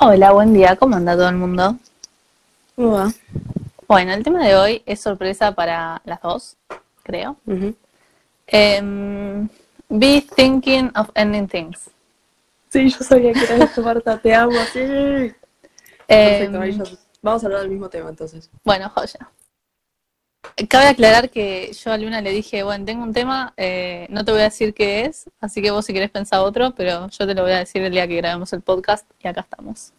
[0.00, 0.76] Hola, buen día.
[0.76, 1.76] ¿Cómo anda todo el mundo?
[2.76, 3.12] ¿Cómo va?
[3.86, 6.56] Bueno, el tema de hoy es sorpresa para las dos,
[7.02, 7.36] creo.
[8.46, 9.48] Em,
[9.88, 11.90] be thinking of ending things.
[12.70, 14.80] Sí, yo sabía que era esto, Marta, te amo, sí.
[16.10, 18.48] Em, Perfecto, ahí ya- vamos a hablar del mismo tema entonces.
[18.64, 19.28] bueno, joya.
[20.68, 24.32] Cabe aclarar que yo a Luna le dije, bueno, tengo un tema, eh, no te
[24.32, 27.34] voy a decir qué es, así que vos si querés pensar otro, pero yo te
[27.34, 29.92] lo voy a decir el día que grabemos el podcast y acá estamos.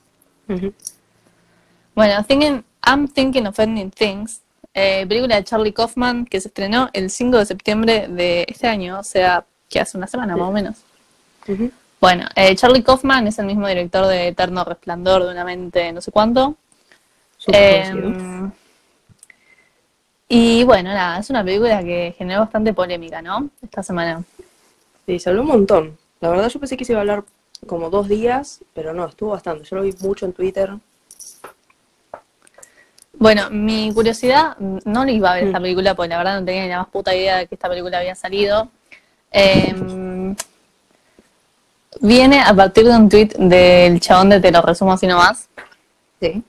[1.95, 4.41] Bueno, thinking, I'm Thinking of Ending Things,
[4.73, 8.99] eh, película de Charlie Kaufman que se estrenó el 5 de septiembre de este año,
[8.99, 10.39] o sea, que hace una semana Sí.
[10.39, 10.77] más o menos.
[12.01, 16.01] Bueno, eh, Charlie Kaufman es el mismo director de Eterno Resplandor de una mente no
[16.01, 16.55] sé cuánto.
[17.47, 18.51] Eh, conocido.
[20.29, 23.49] Y bueno, nada, es una película que generó bastante polémica, ¿no?
[23.61, 24.23] Esta semana.
[25.05, 25.97] Sí, se habló un montón.
[26.21, 27.23] La verdad yo pensé que se iba a hablar
[27.65, 29.65] como dos días, pero no, estuvo bastante.
[29.65, 30.71] Yo lo vi mucho en Twitter.
[33.13, 35.63] Bueno, mi curiosidad, no le iba a ver esta Mm.
[35.63, 37.97] película porque la verdad no tenía ni la más puta idea de que esta película
[37.97, 38.69] había salido.
[39.31, 39.75] Eh,
[42.01, 45.49] viene a partir de un tweet del chabón de Te lo resumo así nomás.
[46.21, 46.43] Sí.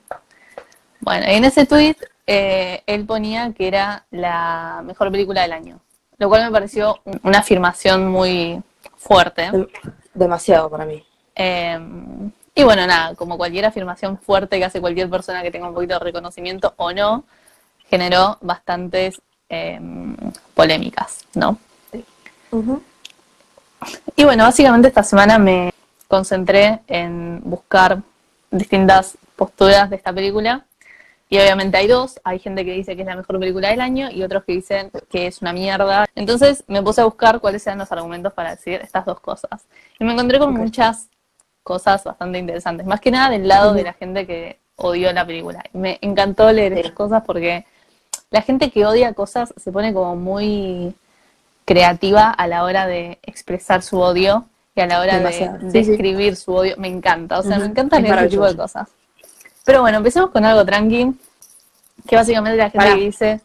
[1.01, 1.95] Bueno, y en ese tweet
[2.33, 5.79] eh, él ponía que era la mejor película del año,
[6.17, 8.61] lo cual me pareció un- una afirmación muy
[8.97, 9.51] fuerte.
[10.13, 11.03] Demasiado para mí.
[11.35, 11.77] Eh,
[12.55, 15.95] y bueno, nada, como cualquier afirmación fuerte que hace cualquier persona que tenga un poquito
[15.95, 17.23] de reconocimiento o no,
[17.89, 19.79] generó bastantes eh,
[20.53, 21.57] polémicas, ¿no?
[22.51, 22.81] Ujú.
[24.15, 25.73] Y bueno, básicamente esta semana me
[26.07, 28.01] concentré en buscar
[28.51, 30.65] distintas posturas de esta película.
[31.33, 34.11] Y obviamente hay dos, hay gente que dice que es la mejor película del año
[34.11, 36.05] y otros que dicen que es una mierda.
[36.13, 39.63] Entonces me puse a buscar cuáles eran los argumentos para decir estas dos cosas.
[39.97, 41.07] Y me encontré con muchas
[41.63, 45.63] cosas bastante interesantes, más que nada del lado de la gente que odió la película.
[45.73, 46.79] Y me encantó leer Sí.
[46.79, 47.65] estas cosas porque
[48.29, 50.93] la gente que odia cosas se pone como muy
[51.63, 55.59] creativa a la hora de expresar su odio y a la hora de Demasiado.
[55.61, 55.91] Sí, sí.
[55.91, 56.75] describir su odio.
[56.77, 58.89] Me encanta, o sea, me encanta leer ese tipo de cosas.
[59.63, 61.13] Pero bueno, empecemos con algo tranqui,
[62.07, 62.95] que básicamente la gente Pará.
[62.95, 63.41] que dice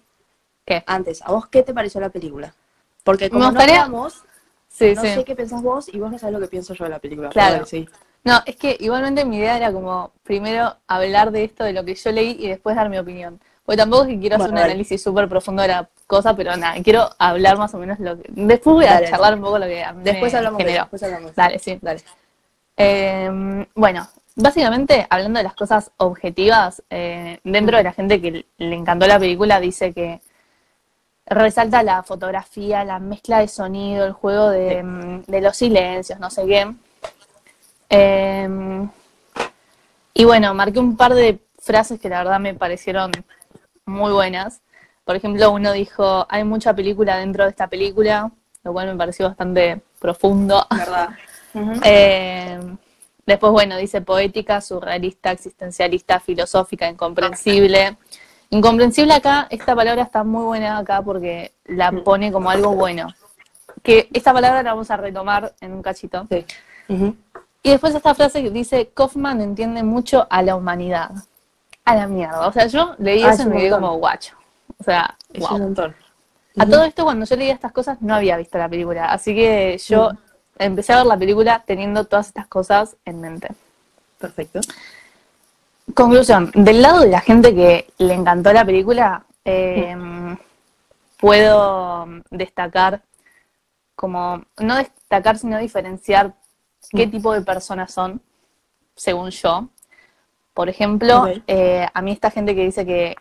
[0.65, 2.55] que Antes, ¿a vos qué te pareció la película?
[3.05, 4.25] Porque como no hablamos,
[4.69, 5.09] sí, no sí.
[5.15, 7.29] sé qué pensás vos y vos no sabés lo que pienso yo de la película.
[7.29, 7.55] Claro.
[7.55, 7.89] Dale, sí.
[8.25, 11.95] No, es que igualmente mi idea era como primero hablar de esto, de lo que
[11.95, 13.41] yo leí y después dar mi opinión.
[13.65, 16.57] Porque tampoco es que quiero hacer Bueno, un análisis súper profundo de la cosa, pero
[16.57, 18.29] nada, quiero hablar más o menos lo que...
[18.31, 21.35] Después voy a Dale, charlar un poco lo que Después hablamos de después hablamos.
[21.37, 21.79] Dale, sí.
[21.81, 22.01] Dale.
[22.77, 28.77] Eh, bueno, básicamente, hablando de las cosas objetivas, eh, dentro de la gente que le
[28.77, 30.21] encantó la película, dice que
[31.27, 36.31] resalta la fotografía, la mezcla de sonido, el juego de, mm, de los silencios, no
[36.31, 36.73] sé qué.
[37.91, 38.89] Eh,
[40.15, 43.11] y bueno, marqué un par de frases que la verdad me parecieron
[43.87, 44.61] muy buenas.
[45.05, 48.31] Por ejemplo, uno dijo, hay mucha película dentro de esta película,
[48.65, 50.67] lo cual me pareció bastante profundo.
[50.71, 51.11] ¿Verdad?
[51.85, 52.61] Eh,
[53.27, 57.97] después, bueno, dice poética, surrealista, existencialista, filosófica, incomprensible.
[58.51, 62.05] Incomprensible acá, esta palabra está muy buena acá porque la Mm.
[62.05, 63.09] pone como algo bueno.
[63.83, 66.27] Que esta palabra la vamos a retomar en un cachito.
[66.31, 66.45] Sí.
[67.63, 71.11] Y después esta frase que dice, Kaufman entiende mucho a la humanidad.
[71.85, 72.47] A la mierda.
[72.47, 74.37] O sea, yo leí Ah, eso es y me quedé como guacho.
[74.79, 75.55] O sea, Es wow.
[75.57, 75.97] un montón.
[76.59, 79.07] A todo esto, cuando yo leía estas cosas, no había visto la película.
[79.13, 80.19] Así que yo Mm.
[80.59, 83.49] Empecé a ver la película teniendo todas estas cosas en mente.
[84.19, 84.61] Perfecto.
[85.95, 89.97] Conclusión, del lado de la gente que le encantó la película, eh,
[91.19, 93.03] puedo destacar,
[93.95, 96.35] como, no destacar, sino diferenciar
[96.91, 97.11] qué Mm.
[97.11, 98.21] tipo de personas son,
[98.95, 99.69] según yo.
[100.53, 103.17] Por ejemplo, eh, a mí esta gente que dice que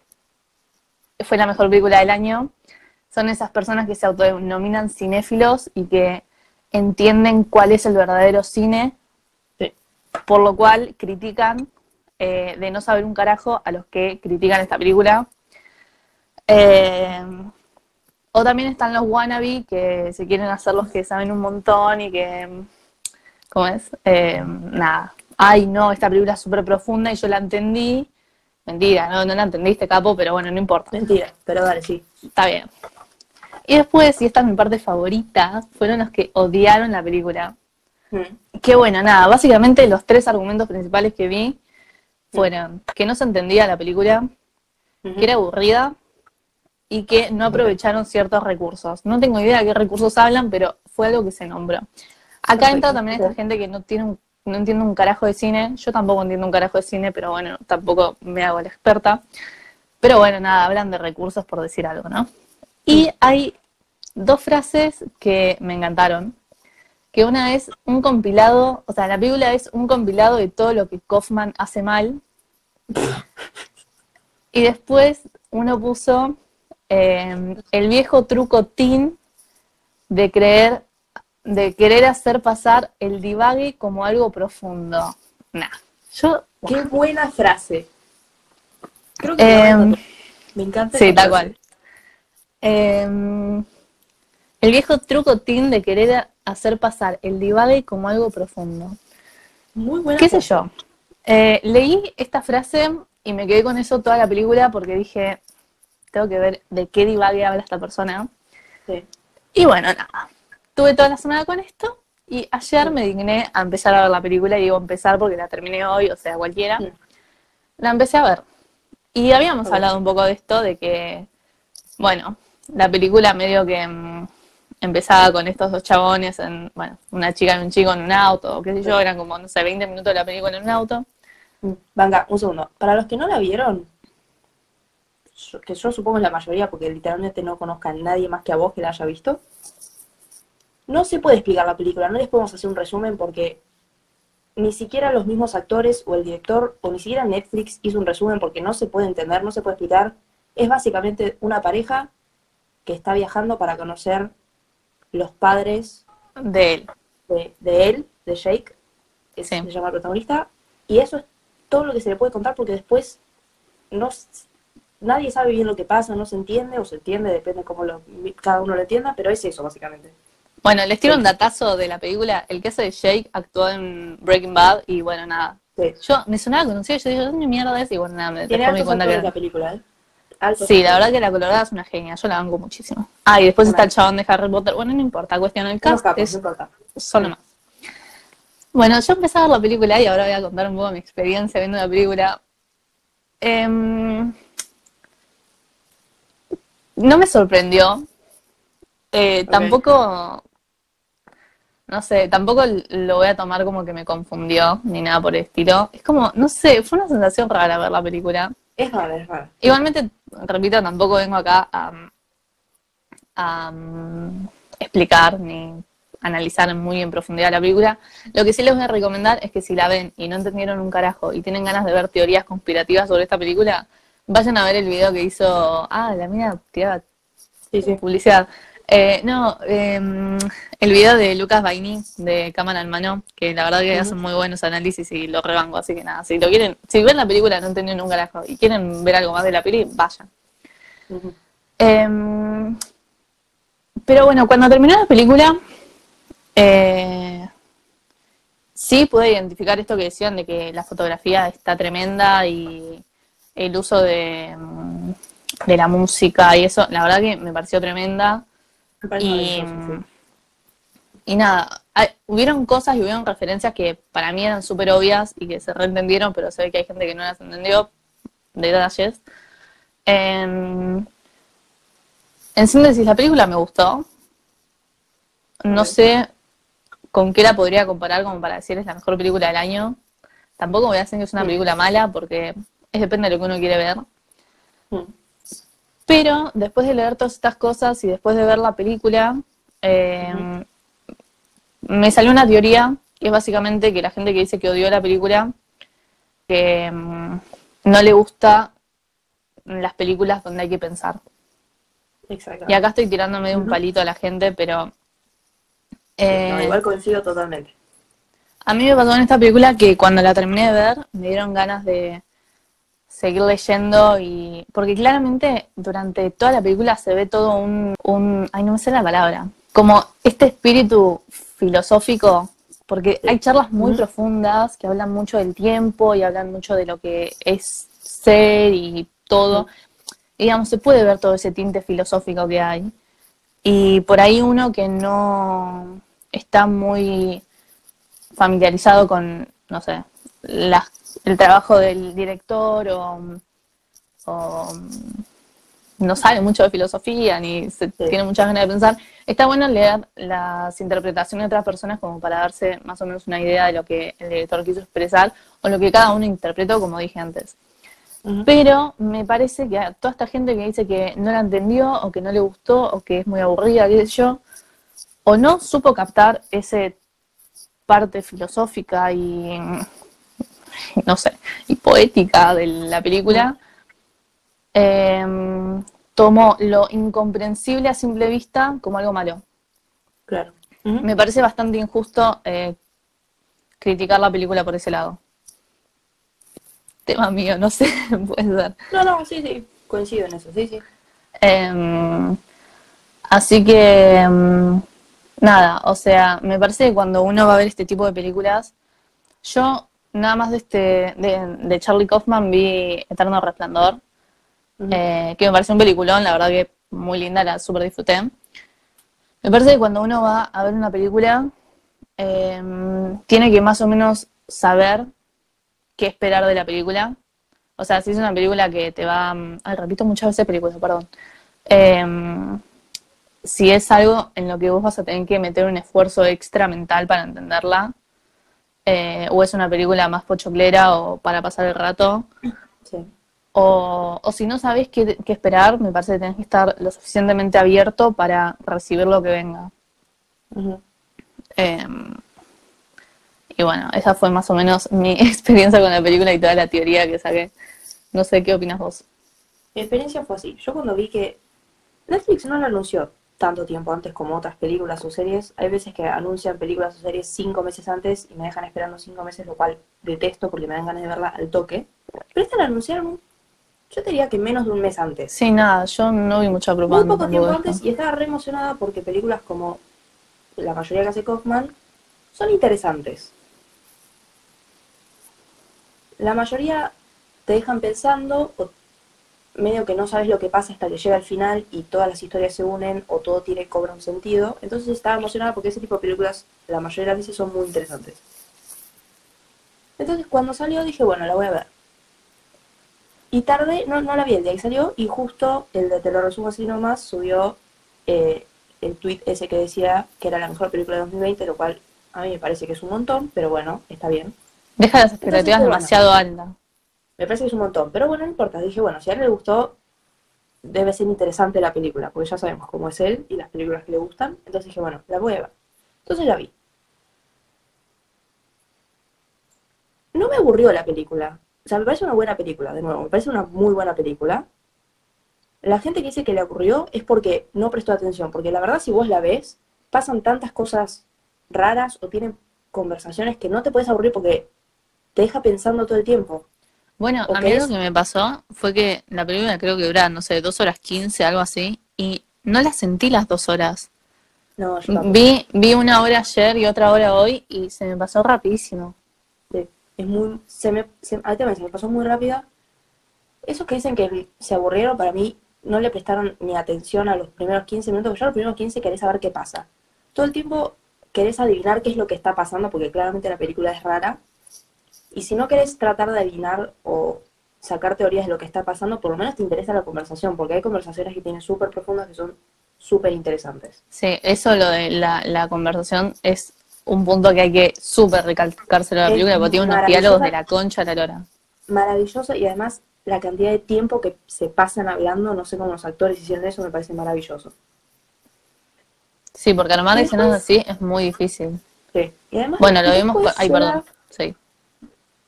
[1.24, 2.50] fue la mejor película del año,
[3.14, 6.25] son esas personas que se autodenominan cinéfilos y que
[6.76, 8.94] entienden cuál es el verdadero cine
[9.58, 9.74] Sí.
[10.26, 11.68] por lo cual critican
[12.20, 15.28] eh, de no saber un carajo a los que critican esta película.
[16.48, 17.22] Eh,
[18.32, 22.12] o también están los wannabe que se quieren hacer los que saben un montón y
[22.12, 22.64] que,
[23.50, 23.90] ¿cómo es?
[24.04, 28.10] Eh, nada, ay no, esta película es súper profunda y yo la entendí.
[28.66, 30.90] Mentira, no, no la entendiste, capo, pero bueno, no importa.
[30.92, 32.04] Mentira, pero dale, sí.
[32.24, 32.68] Está bien.
[33.68, 37.56] Y después, y esta es mi parte favorita, fueron los que odiaron la película.
[38.12, 38.60] Mm.
[38.62, 41.60] Qué bueno, nada, básicamente los tres argumentos principales que vi
[42.32, 44.28] fueron que no se entendía la película,
[45.02, 45.96] que era aburrida
[46.90, 49.06] y que no aprovecharon ciertos recursos.
[49.06, 51.80] No tengo idea de qué recursos hablan, pero fue algo que se nombró.
[52.42, 55.74] Acá entra también esta gente que no tiene un no entiendo un carajo de cine.
[55.76, 59.24] Yo tampoco entiendo un carajo de cine, pero bueno, tampoco me hago la experta.
[60.00, 62.28] Pero bueno, nada, hablan de recursos por decir algo, ¿no?
[62.86, 63.56] Y hay
[64.14, 66.36] dos frases que me encantaron.
[67.12, 70.88] Que una es un compilado, o sea, la película es un compilado de todo lo
[70.90, 72.22] que Kaufman hace mal.
[74.52, 76.38] Y después uno puso
[76.90, 79.18] eh, el viejo truco teen
[80.10, 80.84] de creer,
[81.44, 85.16] de querer hacer pasar el divague como algo profundo.
[85.52, 85.70] Nah,
[86.14, 87.88] yo Qué buena frase.
[89.18, 89.76] Creo que Eh,
[90.56, 90.98] me, encanta.
[90.98, 91.30] Sí, tal frase.
[91.30, 91.58] cual.
[92.68, 93.04] Eh,
[94.62, 98.90] el viejo truco teen de querer hacer pasar el divague como algo profundo.
[99.76, 100.72] Muy buena ¿Qué sé yo?
[101.26, 102.90] Eh, leí esta frase
[103.24, 105.44] y me quedé con eso toda la película porque dije,
[106.10, 108.28] tengo que ver de qué divague habla esta persona.
[108.88, 109.06] Sí.
[109.54, 110.30] Y bueno, nada.
[110.74, 114.22] Tuve toda la semana con esto y ayer me digné a empezar a ver la
[114.22, 116.80] película y digo empezar porque la terminé hoy, o sea, cualquiera.
[116.80, 116.92] Sí.
[117.78, 118.42] La empecé a ver.
[119.14, 121.28] Y habíamos hablado un poco de esto, de que,
[122.00, 122.38] bueno,
[122.74, 124.28] la película medio que mm,
[124.82, 128.58] empezaba con estos dos chabones, en, bueno, una chica y un chico en un auto,
[128.58, 130.70] o qué sé yo, eran como, no sé, 20 minutos de la película en un
[130.70, 131.06] auto.
[131.62, 132.72] Mm, Venga, un segundo.
[132.78, 133.88] Para los que no la vieron,
[135.36, 138.54] yo- que yo supongo es la mayoría, porque literalmente no conozca a nadie más que
[138.54, 139.40] a vos que la haya visto,
[140.88, 143.62] no se puede explicar la película, no les podemos hacer un resumen porque
[144.56, 148.40] ni siquiera los mismos actores o el director o ni siquiera Netflix hizo un resumen
[148.40, 150.16] porque no se puede entender, no se puede explicar.
[150.56, 152.12] Es básicamente una pareja
[152.86, 154.30] que está viajando para conocer
[155.12, 156.06] los padres
[156.36, 156.88] De él.
[157.28, 158.76] de, de él, de Jake,
[159.36, 159.56] que Sí.
[159.62, 160.48] se llama el protagonista,
[160.88, 161.26] y eso es
[161.70, 163.20] todo lo que se le puede contar porque después
[163.92, 164.10] no
[165.02, 168.02] nadie sabe bien lo que pasa, no se entiende o se entiende, depende cómo lo,
[168.42, 170.12] cada uno lo entienda, pero es eso básicamente.
[170.64, 171.18] Bueno, les tiro Sí.
[171.20, 172.44] un datazo de la película.
[172.48, 175.60] El que hace de Jake actuó en Breaking Bad y bueno, nada.
[175.78, 175.94] Sí.
[176.02, 177.92] Yo me sonaba conocido, yo digo, ¿dónde mierda es?
[177.92, 179.82] Y bueno, nada, me Tiene altos cuenta que la película, ¿eh?
[180.54, 183.10] Sí, la verdad que la colorada es una genia, yo la banco muchísimo.
[183.24, 184.74] Ah, y después está el chabón de Harry Potter.
[184.74, 186.70] Bueno, no importa, cuestión el cast capos, es no importa.
[186.96, 187.40] solo más.
[188.74, 191.00] Bueno, yo empecé a ver la película y ahora voy a contar un poco mi
[191.00, 192.42] experiencia viendo la película.
[193.40, 194.34] Em,
[196.96, 198.04] no me sorprendió.
[199.12, 199.46] Eh.
[199.50, 200.44] Tampoco,
[201.88, 205.44] no sé, tampoco lo voy a tomar como que me confundió ni nada por el
[205.44, 205.90] estilo.
[205.94, 208.52] Es como, no sé, fue una sensación rara ver la película.
[208.78, 209.50] Es rara, es rara.
[209.62, 210.10] Igualmente,
[210.46, 211.92] repito, tampoco vengo acá a,
[213.36, 214.48] a, mm,
[214.80, 215.74] explicar ni
[216.22, 218.00] analizar muy en profundidad la película.
[218.34, 220.80] Lo que sí les voy a recomendar es que si la ven y no entendieron
[220.80, 223.88] un carajo y tienen ganas de ver teorías conspirativas sobre esta película,
[224.28, 225.88] vayan a ver el video que hizo.
[225.90, 227.02] Ah, la mina tiraba
[227.72, 227.96] Sí, sí.
[227.96, 228.48] publicidad.
[228.88, 230.00] Eh, no, eh,
[230.80, 234.34] el video de Lucas Baini de Cámara en Mano, que la verdad que hacen muy
[234.34, 237.60] buenos análisis y lo rebango, así que nada, si lo quieren, si ven la película
[237.60, 240.30] no entendieron un carajo y quieren ver algo más de la peli, vayan.
[241.80, 242.78] Em,
[244.06, 245.58] pero bueno, cuando terminó la película,
[246.56, 247.50] eh,
[248.74, 253.04] sí pude identificar esto que decían de que la fotografía está tremenda y
[253.56, 255.12] el uso de, mm,
[255.66, 258.46] de la música y eso, la verdad que me pareció tremenda.
[259.10, 259.64] Me Y,
[261.26, 265.48] y nada, hay- hubieron cosas y hubieron referencias que para mí eran súper obvias y
[265.48, 267.90] que se reentendieron, pero se ve que hay gente que no las entendió,
[268.54, 269.22] detalles.
[270.06, 271.08] En,
[272.56, 274.06] en síntesis, la película me gustó.
[275.64, 276.30] No sé
[277.12, 279.96] con qué la podría comparar como para decir es la mejor película del año.
[280.58, 282.54] Tampoco voy a decir que es una película mala porque
[282.92, 283.98] es depende de lo que uno quiere ver.
[284.92, 285.12] Mm.
[286.06, 289.42] Pero después de leer todas estas cosas y después de ver la película,
[289.82, 290.64] eh,
[291.82, 295.02] me salió una teoría que es básicamente que la gente que dice que odió la
[295.02, 295.52] película,
[296.48, 297.40] que mm,
[297.86, 298.72] no le gusta
[299.66, 301.20] las películas donde hay que pensar.
[302.30, 302.66] Exacto.
[302.68, 304.92] Y acá estoy tirándome de un palito a la gente, pero No,
[306.18, 307.74] eh, igual coincido totalmente.
[308.66, 311.54] a mí me pasó en esta película que cuando la terminé de ver me dieron
[311.54, 312.24] ganas de
[313.16, 318.64] seguir leyendo y porque claramente durante toda la película se ve todo un, un ay
[318.64, 322.50] no me sé la palabra como este espíritu filosófico
[322.86, 326.98] porque hay charlas muy profundas que hablan mucho del tiempo y hablan mucho de lo
[326.98, 329.68] que es ser y todo.
[330.38, 332.92] Y digamos se puede ver todo ese tinte filosófico que hay.
[333.64, 336.00] Y por ahí uno que no
[336.32, 337.42] está muy
[338.36, 340.04] familiarizado con, no sé,
[340.44, 340.92] las-
[341.24, 343.20] el trabajo del director o,
[344.26, 344.74] o,
[345.98, 347.94] no sabe mucho de filosofía ni se Sí.
[348.10, 352.40] tiene muchas ganas de pensar, está bueno leer las interpretaciones de otras personas como para
[352.40, 355.80] darse más o menos una idea de lo que el director quiso expresar o lo
[355.80, 357.56] que cada uno interpretó, como dije antes.
[358.44, 362.12] Pero me parece que a toda esta gente que dice que no la entendió o
[362.12, 364.40] que no le gustó o que es muy aburrida, qué sé yo,
[365.24, 366.98] o no supo captar ese
[367.86, 369.60] parte filosófica y
[371.06, 371.34] no sé,
[371.68, 373.58] y poética de la película,
[374.74, 379.42] em, tomó lo incomprensible a simple vista como algo malo.
[380.26, 380.54] Claro.
[380.84, 382.76] Me parece bastante injusto eh,
[383.80, 385.18] criticar la película por ese lado.
[387.06, 387.88] Tema mío, no sé,
[388.28, 388.76] puede ser.
[388.92, 390.80] No, no, sí, sí, coincido en eso, sí, sí.
[391.42, 392.38] Em,
[393.24, 394.82] así que, em,
[395.40, 398.74] nada, o sea, me parece que cuando uno va a ver este tipo de películas,
[399.44, 403.96] yo nada más de este de, de Charlie Kaufman vi Eterno Resplandor,
[404.80, 404.90] Ujú.
[404.92, 408.22] eh, que me parece un peliculón, la verdad que muy linda, la super disfruté.
[409.44, 411.48] Me parece que cuando uno va a ver una película,
[412.18, 415.06] em, tiene que más o menos saber
[415.96, 417.16] qué esperar de la película.
[417.78, 419.34] O sea, si es una película que te va...
[419.34, 421.08] mm, Ay, repito muchas veces película, perdón.
[421.66, 422.60] Em,
[423.44, 426.68] si es algo en lo que vos vas a tener que meter un esfuerzo extra
[426.68, 427.94] mental para entenderla,
[428.86, 432.26] eh, o es una película más pochoclera o para pasar el rato,
[432.84, 432.98] Sí.
[433.52, 436.92] o, o si no sabes qué, qué esperar, me parece que tenés que estar lo
[436.92, 439.72] suficientemente abierto para recibir lo que venga.
[441.56, 442.14] Em,
[443.58, 446.68] y bueno, esa fue más o menos mi experiencia con la película y toda la
[446.68, 447.52] teoría que saqué.
[448.12, 449.04] No sé qué opinas vos.
[449.74, 450.56] Mi experiencia fue así.
[450.62, 451.38] Yo cuando vi que
[452.08, 456.08] Netflix no lo anunció tanto tiempo antes como otras películas o series, hay veces que
[456.08, 459.78] anuncian películas o series cinco meses antes y me dejan esperando cinco meses, lo cual
[460.04, 461.86] detesto porque me dan ganas de verla al toque.
[462.34, 463.20] Pero esta la anunciaron,
[463.92, 465.32] yo te diría que menos de un mes antes.
[465.34, 467.14] Sí, nada, yo no vi mucha Muy propaganda.
[467.16, 469.80] poco tiempo antes y estaba re emocionada porque películas como
[470.56, 471.70] la mayoría que hace Kaufman
[472.34, 473.32] son interesantes.
[476.18, 476.94] La mayoría
[477.44, 478.70] te dejan pensando o
[479.56, 482.22] medio que no sabes lo que pasa hasta que llega al final y todas las
[482.22, 484.58] historias se unen o todo tiene cobra un sentido.
[484.62, 487.66] Entonces estaba emocionada porque ese tipo de películas la mayoría de las veces son muy
[487.68, 488.16] interesantes.
[489.98, 491.68] Entonces cuando salió dije, bueno, la voy a ver.
[493.32, 496.12] Y tarde, no, no la vi el día que salió y justo el de Te
[496.12, 497.58] lo resumo así nomás subió
[498.08, 498.46] eh,
[498.82, 501.80] el tweet ese que decía que era la mejor película de 2020, lo cual
[502.14, 504.34] a mí me parece que es un montón, pero bueno, está bien.
[504.78, 505.76] Deja las expectativas Entonces, bueno.
[505.76, 506.65] demasiado altas.
[507.18, 508.60] Me parece que es un montón, pero bueno, no importa.
[508.60, 509.78] Dije, bueno, si a él le gustó,
[510.62, 513.92] debe ser interesante la película, porque ya sabemos cómo es él y las películas que
[513.92, 514.38] le gustan.
[514.46, 515.52] Entonces dije, bueno, la voy a ver.
[516.04, 516.52] Entonces la vi.
[520.14, 521.40] No me aburrió la película.
[521.66, 524.48] O sea, me parece una buena película, de nuevo, me parece una muy buena película.
[525.62, 528.80] La gente que dice que le aburrió es porque no prestó atención, porque la verdad
[528.80, 531.06] si vos la ves, pasan tantas cosas
[531.50, 532.38] raras o tienen
[532.72, 534.48] conversaciones que no te puedes aburrir porque
[535.14, 536.46] te deja pensando todo el tiempo.
[536.98, 537.64] Bueno, ¿O a mí es?
[537.70, 540.80] lo que me pasó fue que la película creo que dura, no sé, dos horas
[540.80, 543.92] quince, algo así, y no la sentí las dos horas.
[544.58, 545.02] No, yo.
[545.04, 548.96] Vi, vi una hora ayer y otra hora hoy y se me pasó rapidísimo.
[549.52, 552.46] Sí, es muy, se me, se, a mí también se me pasó muy rápida.
[553.46, 557.28] Esos que dicen que se aburrieron, para mí no le prestaron ni atención a los
[557.30, 559.68] primeros 15 minutos, porque ya los primeros 15 querés saber qué pasa.
[560.14, 560.76] Todo el tiempo
[561.12, 564.20] querés adivinar qué es lo que está pasando, porque claramente la película es rara.
[565.16, 567.22] Y si no querés tratar de adivinar o
[567.60, 570.54] sacar teorías de lo que está pasando, por lo menos te interesa la conversación, porque
[570.54, 572.36] hay conversaciones que tienen súper profundas que son
[572.78, 573.82] súper interesantes.
[573.90, 579.02] Sí, eso lo de la, la conversación es un punto que hay que súper recalcárselo
[579.02, 581.26] a la película porque tiene unos diálogos de la concha a la lora.
[581.68, 585.86] maravilloso y además la cantidad de tiempo que se pasan hablando, no sé cómo los
[585.86, 587.52] actores hicieron eso, me parece maravilloso.
[589.34, 591.60] Sí, porque armar escenas así es muy difícil.
[591.94, 592.14] Sí.
[592.32, 593.34] Y además, Bueno, lo vimos.
[593.38, 593.84] Ay, perdón.
[594.10, 594.36] Sí.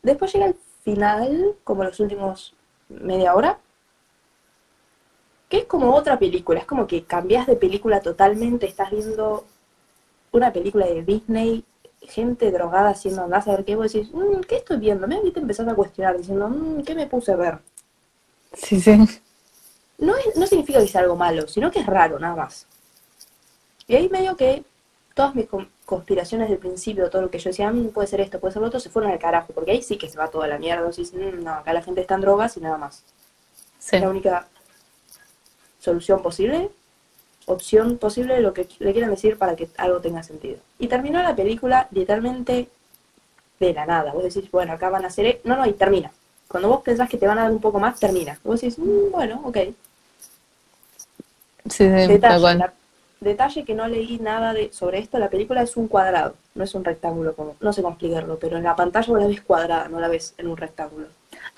[0.02, 2.54] Después llega el final, como los últimos
[2.90, 3.60] media hora,
[5.50, 9.46] que es como otra película, es como que cambias de película totalmente, estás viendo
[10.32, 11.64] una película de Disney,
[12.02, 15.08] gente drogada haciendo andás a ver qué, vos decís, "Mm, ¿qué estoy viendo?
[15.08, 17.60] Me te empezás a cuestionar, diciendo, "Mm, ¿qué me puse a ver?
[18.54, 18.98] Sí, sí.
[20.00, 22.68] no, es- no significa que sea algo malo, sino que es raro, nada más.
[23.88, 24.64] Y ahí medio que
[25.18, 28.40] todas mis con- conspiraciones del principio, todo lo que yo decía, "Mm, puede ser esto,
[28.40, 30.48] puede ser lo otro, se fueron al carajo, porque ahí sí que se va toda
[30.48, 33.04] la mierda, decís, "Mm, no, acá la gente está en drogas y nada más.
[33.80, 33.96] sí.
[33.98, 34.48] Es la única
[35.80, 36.70] solución posible,
[37.46, 40.60] opción posible, lo que le quieran decir para que algo tenga sentido.
[40.80, 42.70] Y terminó la película literalmente
[43.60, 44.14] de la nada.
[44.14, 45.26] Vos decís, bueno, acá van a hacer...
[45.26, 45.42] e-".
[45.46, 46.12] No, no, y termina.
[46.48, 48.40] Cuando vos pensás que te van a dar un poco más, termina.
[48.44, 49.58] Vos decís, "Mm, bueno, ok.
[51.70, 52.74] Sí, sí, tal Detalle, la-
[53.20, 56.76] detalle que no leí nada de, sobre esto, la película es un cuadrado, no es
[56.76, 59.88] un rectángulo, como, no sé cómo explicarlo, pero en la pantalla vos la ves cuadrada,
[59.90, 61.08] no la ves en un rectángulo.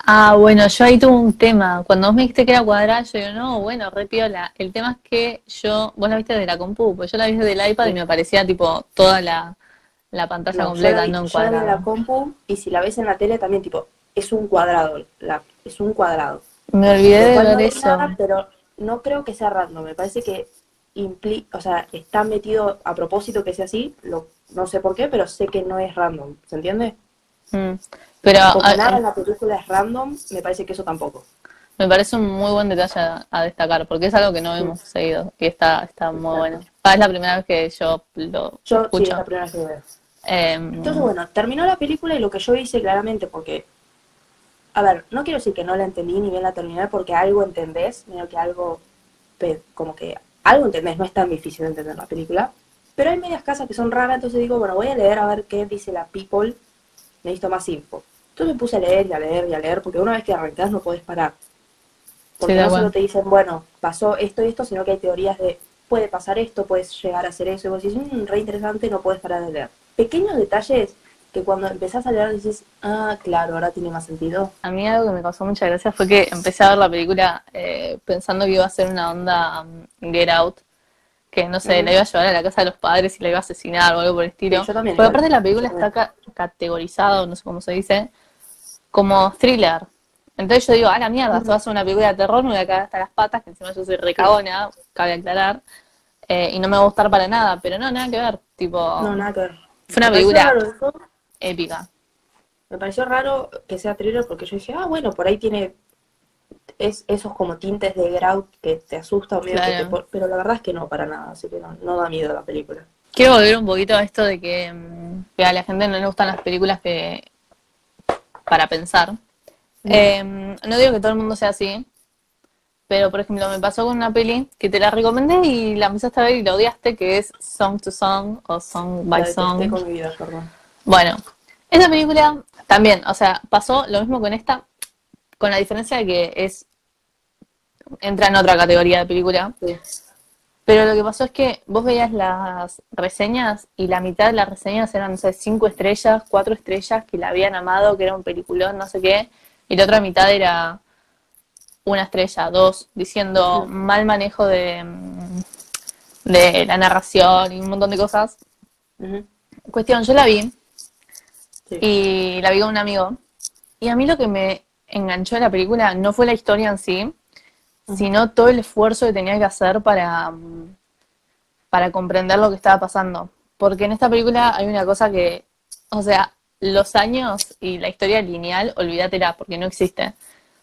[0.06, 1.82] Ah, bueno, yo ahí tuve un tema.
[1.86, 4.52] Cuando vos me dijiste que era cuadrada, yo digo, no, bueno, re piola.
[4.56, 7.36] El tema es que yo, vos la viste de la compu, pues yo la vi
[7.36, 9.56] del iPad y me aparecía tipo toda la,
[10.10, 11.84] la pantalla No, completa, vi, no en yo la vi la cuadrado.
[11.84, 15.80] compu y si la ves en la tele también, tipo, es un cuadrado, la, es
[15.80, 16.42] un cuadrado.
[16.72, 17.80] Me olvidé de no ver eso.
[17.86, 18.48] nada, pero
[18.78, 20.48] no creo que sea random, me parece que
[20.94, 25.08] implica, o sea, está metido a propósito que sea así, lo, no sé por qué,
[25.08, 26.94] pero sé que no es random, ¿se entiende?
[27.52, 27.72] Mm.
[28.20, 31.24] Pero Como a- nada a- en la película es random, me parece que eso tampoco.
[31.78, 34.80] me parece un muy buen detalle a, a destacar, porque es algo que no hemos
[34.80, 36.38] seguido y está, está muy Exacto.
[36.38, 36.60] bueno.
[36.82, 39.02] Ah, es la primera vez que yo lo Yo sí, escucho.
[39.04, 39.82] es la primera vez que lo veo.
[40.26, 43.64] Em, Entonces, bueno, terminó la película y lo que yo hice claramente, porque,
[44.74, 47.42] a ver, no quiero decir que no la entendí ni bien la terminé, porque algo
[47.42, 48.80] entendés, medio que algo,
[49.74, 52.52] como que algo entendés, no es tan difícil de entender la película,
[52.94, 55.44] pero hay medias casas que son raras, entonces digo, bueno, voy a leer a ver
[55.44, 56.54] qué dice la people,
[57.22, 58.02] necesito más info.
[58.30, 60.32] Entonces me puse a leer y a leer y a leer, porque una vez que
[60.32, 61.34] arrancás no podés parar.
[62.38, 65.38] Porque Sí, no solo te dicen, bueno, pasó esto y esto, sino que hay teorías
[65.38, 68.88] de, puede pasar esto, puedes llegar a hacer eso, y vos decís, mmm, re interesante,
[68.88, 69.70] no puedes parar de leer.
[69.96, 70.94] Pequeños detalles
[71.32, 74.52] que cuando empezás a leer dices, ah, claro, ahora tiene más sentido.
[74.62, 77.44] A mí algo que me causó mucha gracia fue que empecé a ver la película
[77.52, 80.60] eh, pensando que iba a ser una onda um, Get Out,
[81.30, 83.28] que no sé, la iba a llevar a la casa de los padres y la
[83.30, 84.60] iba a asesinar o algo por el estilo.
[84.62, 88.10] Sí, yo también, Porque aparte la película está ca- categorizada, no sé cómo se dice,
[88.90, 89.82] como thriller.
[90.36, 92.50] Entonces yo digo, a la mierda, esto va a ser una película de terror, me
[92.50, 95.62] voy a cagar hasta las patas, que encima yo soy recagona, cabe aclarar,
[96.28, 98.78] eh, y no me va a gustar para nada, pero no, nada que ver, tipo,
[98.78, 99.58] No, nada que ver.
[99.88, 100.54] fue una película
[101.40, 101.88] épica.
[102.70, 105.76] Me pareció raro que sea thriller porque yo dije, ah, bueno, por ahí tiene
[106.78, 109.76] es, esos como tintes de Get Out que te Claro.
[109.76, 112.08] te pon- pero la verdad es que no, para nada, así que no, no da
[112.08, 112.84] miedo la película.
[113.12, 116.06] Quiero volver un poquito a esto de que, mm, que a la gente no le
[116.06, 117.24] gustan las películas que
[118.44, 119.12] para pensar.
[119.84, 121.86] Eh, no digo que todo el mundo sea así,
[122.86, 126.20] pero por ejemplo me pasó con una peli que te la recomendé y la empezaste
[126.20, 129.70] a ver y la odiaste, que es Song to Song o Song by Song.
[129.70, 130.50] con mi vida, perdón.
[130.84, 131.16] Bueno,
[131.70, 134.64] esa película también, o sea, pasó lo mismo con esta,
[135.40, 136.66] con la diferencia de que es
[138.02, 139.54] entra en otra categoría de película.
[139.58, 139.74] Sí.
[140.66, 144.50] Pero lo que pasó es que vos veías las reseñas y la mitad de las
[144.50, 148.22] reseñas eran, no sé, cinco estrellas, cuatro estrellas, que la habían amado, que era un
[148.22, 149.30] peliculón, no sé qué,
[149.66, 150.78] y la otra mitad era
[151.84, 155.40] una estrella, dos, diciendo mal manejo de, mm,
[156.24, 158.36] de la narración y un montón de cosas.
[159.70, 160.52] Cuestión, yo la vi
[161.66, 161.78] Sí.
[161.80, 163.16] y la vi con un amigo,
[163.80, 167.14] y a mí lo que me enganchó la película no fue la historia en sí,
[167.96, 170.76] sino todo el esfuerzo que tenía que hacer para, mm,
[171.68, 173.30] para comprender lo que estaba pasando.
[173.56, 175.44] Porque en esta película hay una cosa que,
[175.90, 180.14] o sea, los años y la historia lineal, olvídatela, porque no existe.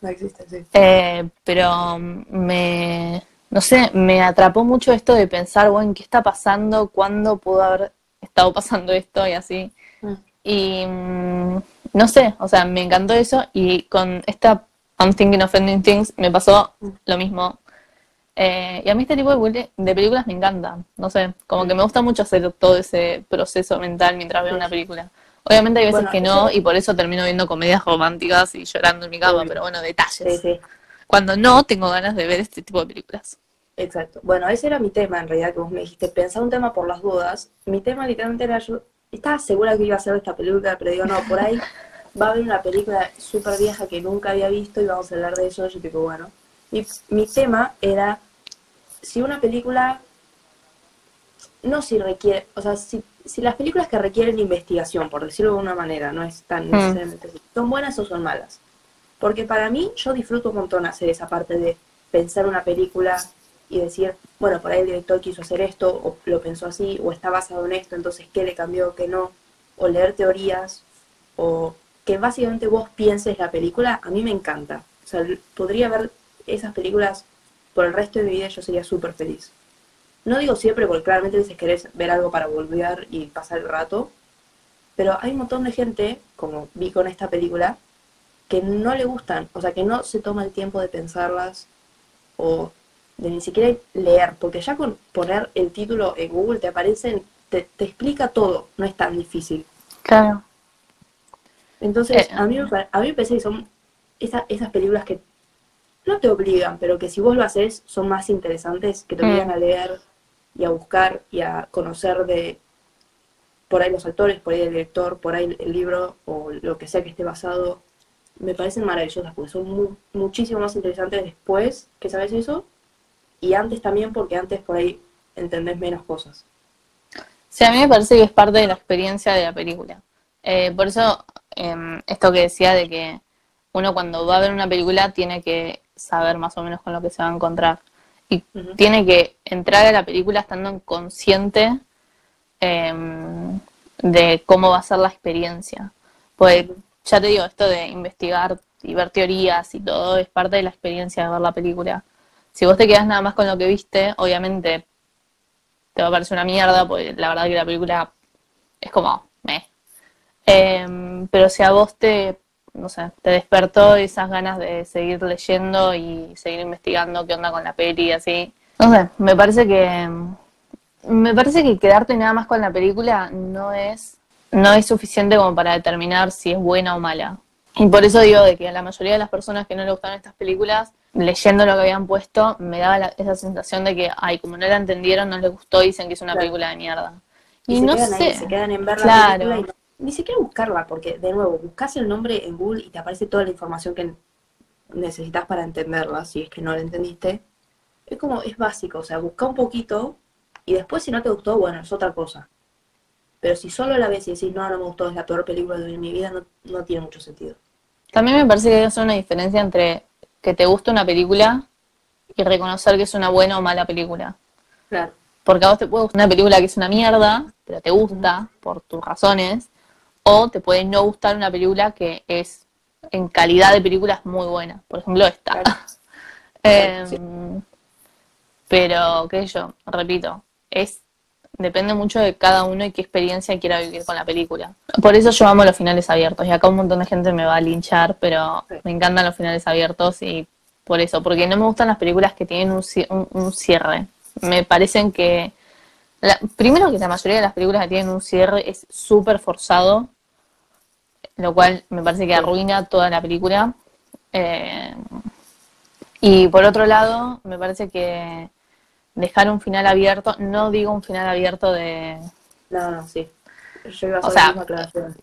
[0.02, 0.66] No existe, sí.
[0.74, 6.22] Eh, pero mm, me, no sé, me atrapó mucho esto de pensar, bueno, ¿qué está
[6.22, 6.90] pasando?
[6.90, 9.28] ¿Cuándo pudo haber estado pasando esto?
[9.28, 9.72] Y así.
[10.02, 10.14] Mm.
[10.44, 11.62] Y mm,
[11.98, 14.68] no sé, o sea, me encantó eso y con esta
[15.00, 17.58] I'm Thinking of Ending Things me pasó lo mismo.
[18.36, 21.82] Eh, y a mí este tipo de, películas me encanta, no sé, como que me
[21.82, 25.10] gusta mucho hacer todo ese proceso mental mientras veo una película.
[25.44, 29.06] Obviamente hay veces Bueno, que no y por eso termino viendo comedias románticas y llorando
[29.06, 30.40] en mi cama, pero bueno, detalles.
[30.40, 30.60] sí,
[31.08, 33.40] Cuando no, tengo ganas de ver este tipo de películas.
[33.76, 34.20] exacto.
[34.22, 36.88] Bueno, ese era mi tema en realidad, que vos me dijiste, pensá un tema por
[36.88, 37.50] las dudas.
[37.66, 38.84] Mi tema literalmente era yo,
[39.18, 41.60] estaba segura que iba a ser esta película, pero digo, no, por ahí
[42.20, 45.36] va a haber una película súper vieja que nunca había visto y vamos a hablar
[45.36, 45.68] de eso.
[45.68, 46.32] Yo tipo, bueno.
[46.72, 48.20] Mi, mi tema era
[49.02, 50.02] si una película
[51.64, 55.60] no si requiere, o sea, si, si las películas que requieren investigación, por decirlo de
[55.60, 58.60] una manera, no es tan necesariamente así, son buenas o son malas.
[59.20, 61.78] Porque para mí, yo disfruto un montón hacer esa parte de
[62.12, 63.18] pensar una película
[63.70, 67.12] y decir, bueno, por ahí el director quiso hacer esto, o lo pensó así, o
[67.12, 69.32] está basado en esto, entonces qué le cambió, qué no,
[69.78, 70.84] o leer teorías,
[71.36, 71.76] o
[72.06, 74.84] que básicamente vos pienses la película, a mí me encanta.
[75.04, 75.26] O sea,
[75.56, 76.12] podría ver
[76.46, 77.26] esas películas
[77.74, 79.52] por el resto de mi vida, yo sería súper feliz.
[80.26, 83.68] No digo siempre, porque claramente a veces querés ver algo para volver y pasar el
[83.68, 84.12] rato,
[84.96, 87.78] pero hay un montón de gente, como vi con esta película,
[88.48, 91.68] que no le gustan, o sea, que no se toma el tiempo de pensarlas
[92.38, 92.72] o
[93.18, 97.68] de ni siquiera leer, porque ya con poner el título en Google te aparecen, te,
[97.76, 99.66] te explica todo, no es tan difícil.
[100.04, 100.44] Claro.
[101.80, 103.68] Entonces, Eh, a, mí me, pare- a mí me parece que son
[104.20, 105.20] esa- esas películas que
[106.06, 109.28] no te obligan, pero que si vos lo haces son más interesantes, que te Mm.
[109.28, 110.02] obligan a leer
[110.58, 112.60] y a buscar y a conocer de
[113.68, 116.88] por ahí los actores, por ahí el director, por ahí el libro o lo que
[116.88, 117.82] sea que esté basado,
[118.40, 122.66] me parecen maravillosas porque son mu- muchísimo más interesantes después que sabes eso
[123.40, 125.02] y antes también porque antes por ahí
[125.36, 126.46] entendés menos cosas.
[127.50, 130.02] Sí, a mí me parece que es parte de la experiencia de la película.
[130.44, 133.22] Eh, por eso, em, esto que decía de que
[133.74, 137.02] uno cuando va a ver una película tiene que saber más o menos con lo
[137.02, 137.80] que se va a encontrar.
[138.30, 138.44] Y
[138.76, 141.80] tiene que entrar a la película estando consciente
[142.60, 143.60] em,
[144.00, 145.92] de cómo va a ser la experiencia.
[146.36, 146.68] Pues
[147.06, 150.70] ya te digo, esto de investigar y ver teorías y todo es parte de la
[150.70, 152.04] experiencia de ver la película.
[152.58, 154.88] Si vos te quedas nada más con lo que viste, obviamente
[155.94, 158.12] te va a parecer una mierda, porque la verdad que la película
[158.82, 159.64] es como, meh.
[160.44, 162.40] Em, pero si a vos te,
[162.74, 167.64] no sé, te despertó esas ganas de seguir leyendo y seguir investigando qué onda con
[167.64, 170.10] la peli y así, no sé, me parece que
[171.04, 174.18] me parece que quedarte nada más con la película no es
[174.50, 177.38] no es suficiente como para determinar si es buena o mala.
[177.80, 179.92] Y por eso digo de que a la mayoría de las personas que no le
[179.92, 184.10] gustaron estas películas, leyendo lo que habían puesto, me daba la- esa sensación de que,
[184.18, 186.46] ay, como no la entendieron, no les gustó dicen que es una Claro.
[186.46, 187.22] película de mierda.
[187.68, 188.24] Y, Y, se no quedan sé.
[188.24, 189.34] ahí, se quedan en ver la Claro.
[189.44, 192.90] película y no- ni siquiera buscarla, porque de nuevo, buscas el nombre en Google y
[192.90, 194.14] te aparece toda la información que
[194.94, 197.44] necesitas para entenderla, si es que no la entendiste.
[198.06, 200.18] Es como, es básico, o sea, busca un poquito
[200.66, 202.50] y después si no te gustó, bueno, es otra cosa.
[203.40, 205.78] Pero si solo la ves y decís, no, no me gustó, es la peor película
[205.78, 207.56] de mi vida, no, no tiene mucho sentido.
[208.12, 210.04] También me parece que hay que hacer una diferencia entre
[210.42, 211.64] que te guste una película
[212.36, 214.36] y reconocer que es una buena o mala película.
[214.90, 215.14] Claro.
[215.44, 218.50] Porque a vos te puede gustar una película que es una mierda, pero te gusta
[218.60, 219.70] por tus razones,
[220.24, 222.66] o te puede no gustar una película que es
[223.12, 224.82] en calidad de película es muy buena.
[224.88, 225.54] Por ejemplo, esta.
[225.54, 225.70] Claro.
[226.64, 227.18] Em, Sí.
[228.68, 231.02] Pero, qué sé yo, repito, es
[231.58, 234.74] depende mucho de cada uno y qué experiencia quiera vivir con la película.
[235.02, 236.46] Por eso yo amo los finales abiertos.
[236.46, 238.76] Y acá un montón de gente me va a linchar, pero Sí.
[238.84, 240.48] me encantan los finales abiertos y
[240.84, 244.08] por eso, porque no me gustan las películas que tienen un, un- un cierre.
[244.42, 245.52] Me parecen que
[246.22, 250.08] la- primero que la mayoría de las películas que tienen un cierre es súper forzado,
[251.38, 253.74] lo cual me parece que arruina toda la película.
[254.34, 254.96] Eh,
[256.22, 258.50] y por otro lado, me parece que
[259.18, 262.20] dejar un final abierto, no digo un final abierto de,
[262.70, 263.30] No, no, sí.
[263.86, 265.16] Yo iba a O sea, la misma aclaración.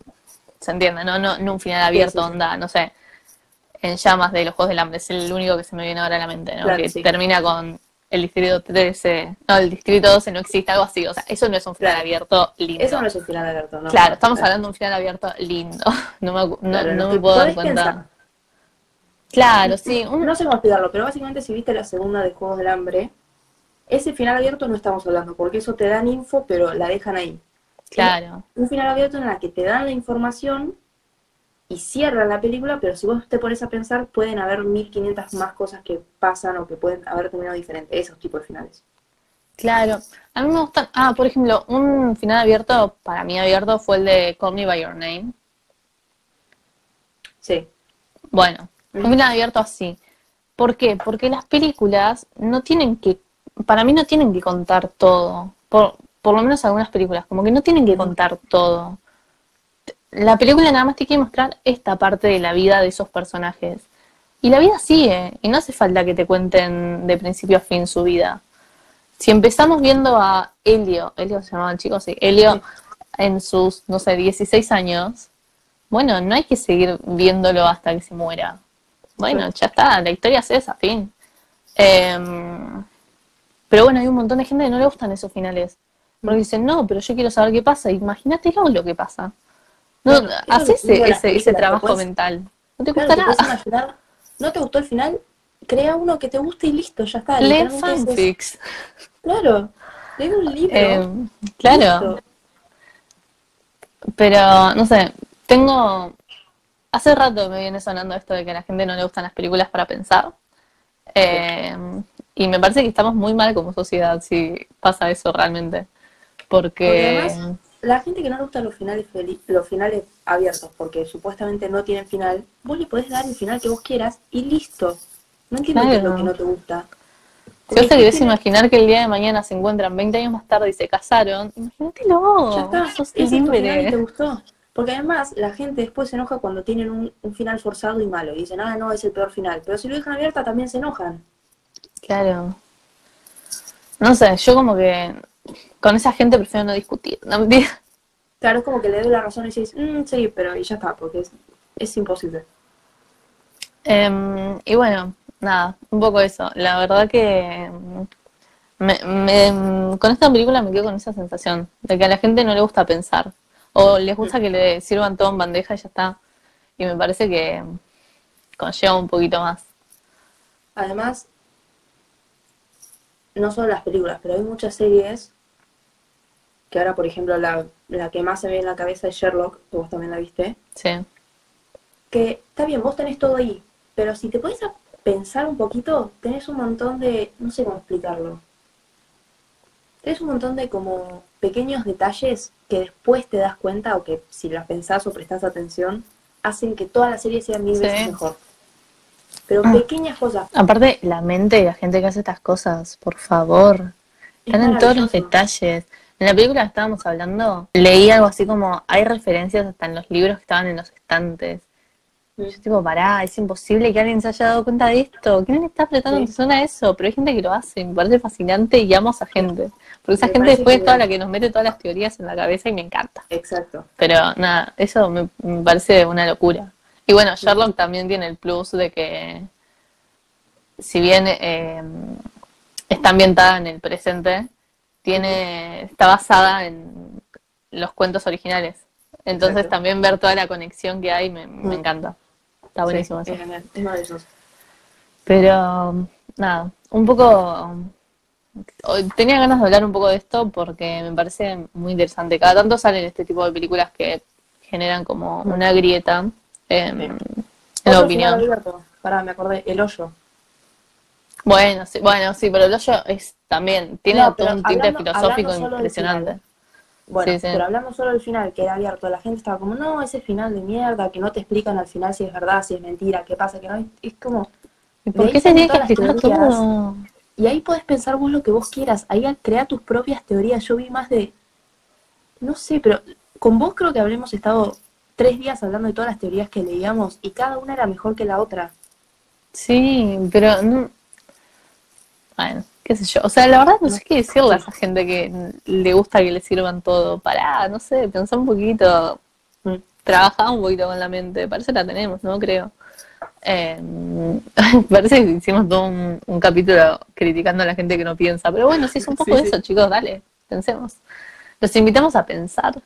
[0.59, 2.31] se entiende, no, no, no un final abierto, sí, sí.
[2.31, 2.91] onda, no sé,
[3.81, 6.15] en llamas de los Juegos del Hambre, es el único que se me viene ahora
[6.17, 6.63] a la mente, ¿no?
[6.63, 7.01] Claro, que sí.
[7.03, 7.79] termina con
[8.09, 11.57] el distrito 13, no, el distrito 12 no existe, algo así, o sea, eso no
[11.57, 12.01] es un final Claro.
[12.05, 12.83] abierto lindo.
[12.83, 13.89] Eso no es un final abierto, ¿no?
[13.89, 15.83] Claro, estamos hablando de un final abierto lindo.
[16.21, 17.73] No me, no, no me puedo dar cuenta.
[17.73, 18.05] pensar.
[19.31, 22.57] Claro, sí, un- No sé cómo explicarlo, pero básicamente si viste la segunda de Juegos
[22.57, 23.11] del Hambre,
[23.87, 27.39] ese final abierto no estamos hablando, porque eso te dan info, pero la dejan ahí.
[27.89, 28.43] claro.
[28.55, 30.75] Un final abierto en la que te dan la información
[31.67, 35.53] y cierran la película, pero si vos te pones a pensar, pueden haber 1500 más
[35.53, 38.83] cosas que pasan o que pueden haber terminado diferente, esos tipos de finales.
[39.55, 39.99] Claro,
[40.33, 40.89] a mí me gustan.
[40.93, 44.81] Ah, por ejemplo, un final abierto, para mí abierto, fue el de Call Me By
[44.81, 45.33] Your Name.
[47.39, 47.67] Sí,
[48.31, 49.97] Bueno, un final abierto así.
[50.55, 50.97] ¿Por qué?
[50.97, 53.19] Porque las películas no tienen que,
[53.65, 55.53] para mí no tienen que contar todo.
[55.69, 58.97] Por, por lo menos algunas películas, como que no tienen que contar todo.
[60.11, 63.81] La película nada más te quiere mostrar esta parte de la vida de esos personajes.
[64.41, 67.87] Y la vida sigue, y no hace falta que te cuenten de principio a fin
[67.87, 68.41] su vida.
[69.17, 72.61] Si empezamos viendo a Helio, Helio se llamaba el chico, sí, Helio
[73.17, 75.29] en sus, no sé, 16 años,
[75.89, 78.59] bueno, no hay que seguir viéndolo hasta que se muera.
[79.17, 81.11] Bueno, ya está, la historia es esa, fin.
[81.75, 82.83] Em,
[83.69, 85.77] pero bueno, hay un montón de gente que no le gustan esos finales.
[86.21, 87.91] Porque dicen, no, pero yo quiero saber qué pasa.
[87.91, 89.31] Imagínatelo lo que pasa.
[90.03, 92.43] No, Bueno, eso haz es lo ese, ese, trabajo mental.
[92.77, 93.35] No te claro, nada.
[93.39, 93.95] imaginar,
[94.39, 95.19] no te gustó el final,
[95.65, 97.39] crea uno que te guste y listo, ya está.
[97.39, 98.59] Lee fanfics.
[99.21, 99.69] Claro,
[100.17, 100.75] lee un libro.
[100.75, 101.79] Em, claro.
[101.83, 102.23] listo.
[104.15, 105.11] Pero, no sé,
[105.47, 106.13] tengo...
[106.91, 109.33] Hace rato me viene sonando esto de que a la gente no le gustan las
[109.33, 110.31] películas para pensar.
[111.13, 111.75] Eh,
[112.35, 115.87] y me parece que estamos muy mal como sociedad si pasa eso realmente.
[116.49, 116.85] Porque...
[116.85, 119.05] Porque además, la gente que no le gusta los finales
[119.47, 123.69] los finales abiertos, porque supuestamente no tienen final, vos le podés dar el final que
[123.69, 124.97] vos quieras y listo.
[125.49, 126.17] No entiendo qué es lo Claro.
[126.17, 126.85] que no te gusta.
[127.69, 130.47] Si vos te querés imaginar que el día de mañana se encuentran 20 años más
[130.47, 132.55] tarde y se casaron, imagínatelo.
[132.55, 133.51] Ya está, sos es final
[133.89, 134.41] te gustó.
[134.73, 138.33] Porque además la gente después se enoja cuando tienen un, un final forzado y malo.
[138.35, 139.61] Y dicen, ah, no, es el peor final.
[139.65, 141.23] Pero si lo dejan abierta también se enojan.
[142.05, 142.55] Claro.
[143.99, 145.15] No sé, yo como que
[145.79, 147.19] con esa gente prefiero no discutir.
[147.25, 147.47] No.
[148.39, 150.75] Claro, es como que le doy la razón y dices, "Mm, sí, pero y ya
[150.75, 151.31] está, porque es,
[151.77, 152.45] es imposible.
[153.83, 156.51] Em, y bueno, nada, un poco eso.
[156.55, 157.71] La verdad que
[158.79, 162.43] me- me- con esta película me quedo con esa sensación de que a la gente
[162.43, 163.31] no le gusta pensar
[163.73, 166.17] o les gusta que le sirvan todo en bandeja y ya está.
[166.77, 167.63] Y me parece que
[168.57, 169.63] conlleva un poquito más.
[170.75, 171.27] Además,
[173.35, 175.31] no solo las películas, pero hay muchas series
[176.69, 179.59] que ahora, por ejemplo, la, la que más se ve en la cabeza es Sherlock,
[179.69, 180.89] que vos también la viste, Sí,
[182.09, 183.61] que está bien, vos tenés todo ahí,
[183.93, 187.77] pero si te pones a pensar un poquito, tenés un montón de, no sé cómo
[187.77, 188.39] explicarlo,
[190.01, 194.49] tenés un montón de como pequeños detalles que después te das cuenta o que si
[194.49, 196.03] las pensás o prestás atención,
[196.41, 197.81] hacen que toda la serie sea mil Sí.
[197.81, 198.37] veces mejor.
[199.47, 199.71] Pero Ah.
[199.73, 200.47] pequeñas cosas.
[200.53, 203.93] Aparte, la mente de la gente que hace estas cosas, por favor,
[204.45, 205.85] están en todos los detalles.
[206.17, 210.09] En la película que estábamos hablando, leí algo así como, hay referencias hasta en los
[210.09, 211.61] libros que estaban en los estantes.
[212.37, 212.43] Mm.
[212.43, 215.43] Yo tipo, pará, es imposible que alguien se haya dado cuenta de esto.
[215.45, 216.23] ¿Quién le está prestando Sí.
[216.23, 216.95] atención a eso?
[216.95, 219.71] Pero hay gente que lo hace, me parece fascinante y amo a esa gente.
[220.01, 222.25] Porque esa Me gente después es toda la que nos mete todas las teorías en
[222.25, 223.23] la cabeza y me encanta.
[223.29, 223.85] Exacto.
[223.97, 226.71] Pero nada, eso me, me parece una locura.
[227.05, 229.43] Y bueno, Sherlock también tiene el plus de que,
[230.79, 231.83] si bien eh,
[232.89, 234.47] está ambientada en el presente,
[235.01, 237.21] tiene está basada en
[237.71, 238.75] los cuentos originales.
[239.23, 239.75] Entonces Exacto.
[239.75, 242.15] también ver toda la conexión que hay me, me encanta.
[242.65, 243.33] Está buenísimo Sí, eso.
[243.33, 244.25] es genial, es maravilloso.
[245.23, 247.75] Pero nada, un poco...
[249.15, 252.39] Tenía ganas de hablar un poco de esto porque me parece muy interesante.
[252.39, 254.21] Cada tanto salen este tipo de películas que
[254.61, 256.25] generan como una grieta
[256.69, 257.19] en, en
[257.83, 258.33] la opinión.
[258.35, 258.81] abierto.
[259.01, 260.11] Pará, me acordé, El Hoyo.
[261.43, 265.53] Bueno, sí, bueno, sí, pero el hoyo es también, tiene No, todo un tinte filosófico
[265.55, 266.39] impresionante.
[267.07, 267.47] Bueno, Sí, sí.
[267.51, 269.07] pero hablamos solo del final, que era abierto.
[269.09, 272.15] La gente estaba como, no, ese final de mierda, que no te explican al final
[272.15, 273.85] si es verdad, si es mentira, qué pasa, que no.
[274.01, 274.49] Es como.
[275.03, 276.49] ¿Y por ahí qué se salen tiene que todas las explicar teorías.
[276.57, 276.95] todo?
[277.37, 279.05] Y ahí podés pensar vos lo que vos quieras.
[279.07, 280.63] Ahí crea tus propias teorías.
[280.63, 281.31] Yo vi más de.
[282.39, 283.01] No sé, pero
[283.37, 284.75] con vos creo que habremos estado
[285.15, 288.25] tres días hablando de todas las teorías que leíamos y cada una era mejor que
[288.25, 288.71] la otra.
[289.53, 290.89] Sí, pero no...
[292.37, 293.21] Bueno, qué sé yo.
[293.23, 296.31] O sea, la verdad no sé qué decirle a esa gente que le gusta que
[296.31, 297.17] le sirvan todo.
[297.19, 299.19] Pará, no sé, pensá un poquito.
[299.63, 299.75] Mm.
[300.03, 301.47] Trabajá un poquito con la mente.
[301.47, 302.37] Parece que la tenemos, ¿no?
[302.37, 302.71] Creo.
[303.41, 303.79] Eh,
[304.89, 308.51] parece que hicimos todo un, un capítulo criticando a la gente que no piensa.
[308.51, 309.47] Pero bueno, sí es un poco Sí, de sí.
[309.53, 310.95] eso, chicos, dale, pensemos.
[311.61, 312.81] Los invitamos a pensar.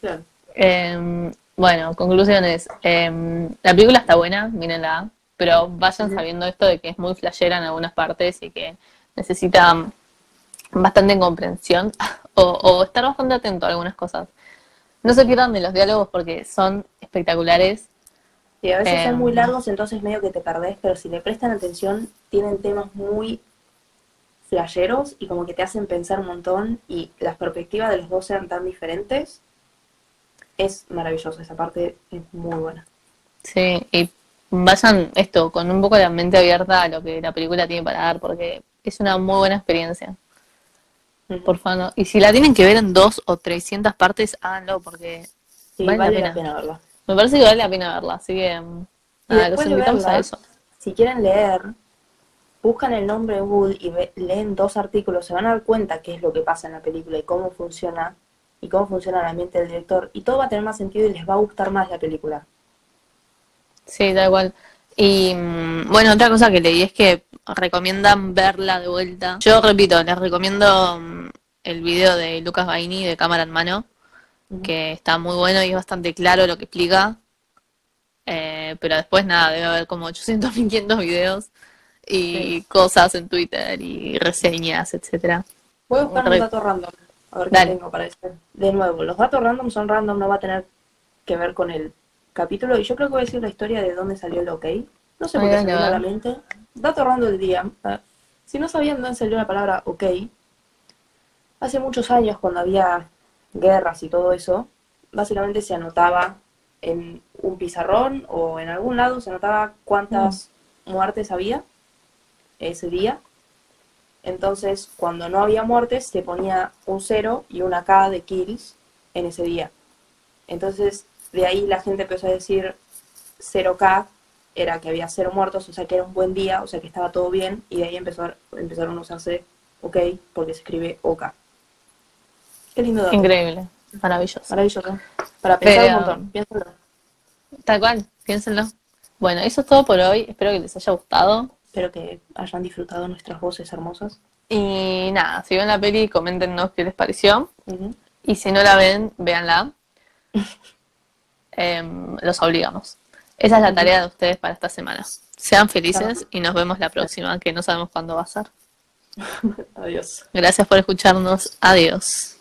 [0.00, 0.22] Claro.
[0.54, 2.68] Eh, bueno, conclusiones.
[2.82, 7.58] Eh, la película está buena, mírenla, pero vayan sabiendo esto de que es muy flashera
[7.58, 8.76] en algunas partes y que
[9.16, 9.90] necesita mm,
[10.70, 11.90] bastante comprensión
[12.34, 14.28] o, o estar bastante atento a algunas cosas.
[15.02, 17.88] No se pierdan de los diálogos porque son espectaculares.
[18.62, 19.10] Y a veces Em.
[19.10, 22.94] son muy largos, entonces medio que te perdés, pero si le prestan atención, tienen temas
[22.94, 23.40] muy
[24.48, 28.26] flasheros y como que te hacen pensar un montón y las perspectivas de los dos
[28.26, 29.42] sean tan diferentes.
[30.58, 32.84] Es maravilloso, esa parte es muy buena.
[33.42, 34.10] Sí, y
[34.50, 38.00] vayan esto con un poco la mente abierta a lo que la película tiene para
[38.00, 40.14] dar porque es una muy buena experiencia.
[41.44, 41.92] Por favor, no.
[41.94, 45.26] y si la tienen que ver en dos o trescientas partes, háganlo porque
[45.76, 46.28] Sí, vale la vale, pena.
[46.28, 46.80] la pena verla.
[47.06, 48.86] Me parece que vale la pena verla, así que mm,
[49.28, 50.38] nada, los invitamos a eso.
[50.78, 51.62] Si quieren leer,
[52.62, 56.14] buscan el nombre Wood y ve- leen dos artículos, se van a dar cuenta qué
[56.14, 58.16] es lo que pasa en la película y cómo funciona
[58.60, 61.12] y cómo funciona la mente del director y todo va a tener más sentido y
[61.12, 62.44] les va a gustar más la película.
[63.86, 64.52] Sí, da igual.
[64.96, 69.38] Y mm, bueno, otra cosa que leí es que recomiendan verla de vuelta.
[69.40, 71.28] Yo repito, les recomiendo mm,
[71.62, 73.84] el video de Lucas Baini de cámara en mano,
[74.62, 77.16] que está muy bueno y es bastante claro lo que explica.
[78.26, 81.46] Eh, pero después nada, debe haber como 800, 500 videos
[82.06, 82.64] y Sí.
[82.68, 85.44] cosas en Twitter y reseñas, etcétera.
[85.88, 86.90] Voy a buscar un dato random,
[87.30, 88.32] a ver qué tengo para este.
[88.54, 90.66] De nuevo, los datos random son random, no va a tener
[91.24, 91.92] que ver con el
[92.32, 92.78] capítulo.
[92.78, 94.64] Y yo creo que voy a decir la historia de dónde salió el OK.
[95.18, 96.36] No sé por qué se me a la mente.
[96.74, 97.70] Dato random del día.
[97.84, 98.00] Ah,
[98.44, 100.04] Si no sabían dónde salió la palabra OK,
[101.60, 103.08] hace muchos años cuando había
[103.52, 104.68] guerras y todo eso,
[105.12, 106.36] básicamente se anotaba
[106.80, 110.50] en un pizarrón o en algún lado, se anotaba cuántas
[110.84, 111.64] muertes había
[112.58, 113.20] ese día.
[114.22, 118.74] Entonces, cuando no había muertes, se ponía un 0 y una K de kills
[119.14, 119.70] en ese día.
[120.46, 122.74] Entonces, de ahí la gente empezó a decir
[123.40, 124.06] 0K
[124.54, 126.88] era que había cero muertos, o sea que era un buen día, o sea que
[126.88, 129.44] estaba todo bien, y de ahí empezó, empezaron a usarse
[129.82, 129.96] OK
[130.32, 131.24] porque se escribe OK.
[132.74, 133.14] Qué lindo dato.
[133.14, 133.68] Increíble,
[134.02, 134.46] maravilloso.
[134.50, 134.98] Maravilloso.
[135.40, 136.66] Para pensar Pero- un montón, piénsalo.
[137.64, 138.64] Tal cual, piénsenlo.
[139.18, 140.26] Bueno, eso es todo por hoy.
[140.28, 141.50] Espero que les haya gustado.
[141.78, 144.18] Espero que hayan disfrutado nuestras voces hermosas.
[144.48, 147.52] Y nada, si ven la peli, coméntenos qué les pareció.
[148.24, 149.72] Y si no la ven, véanla.
[151.52, 152.98] Em, los obligamos.
[153.36, 155.04] Esa es la tarea de ustedes para esta semana.
[155.36, 158.46] Sean felices y nos vemos la próxima, que no sabemos cuándo va a ser.
[159.74, 160.24] Adiós.
[160.32, 161.58] Gracias por escucharnos.
[161.60, 162.36] Adiós.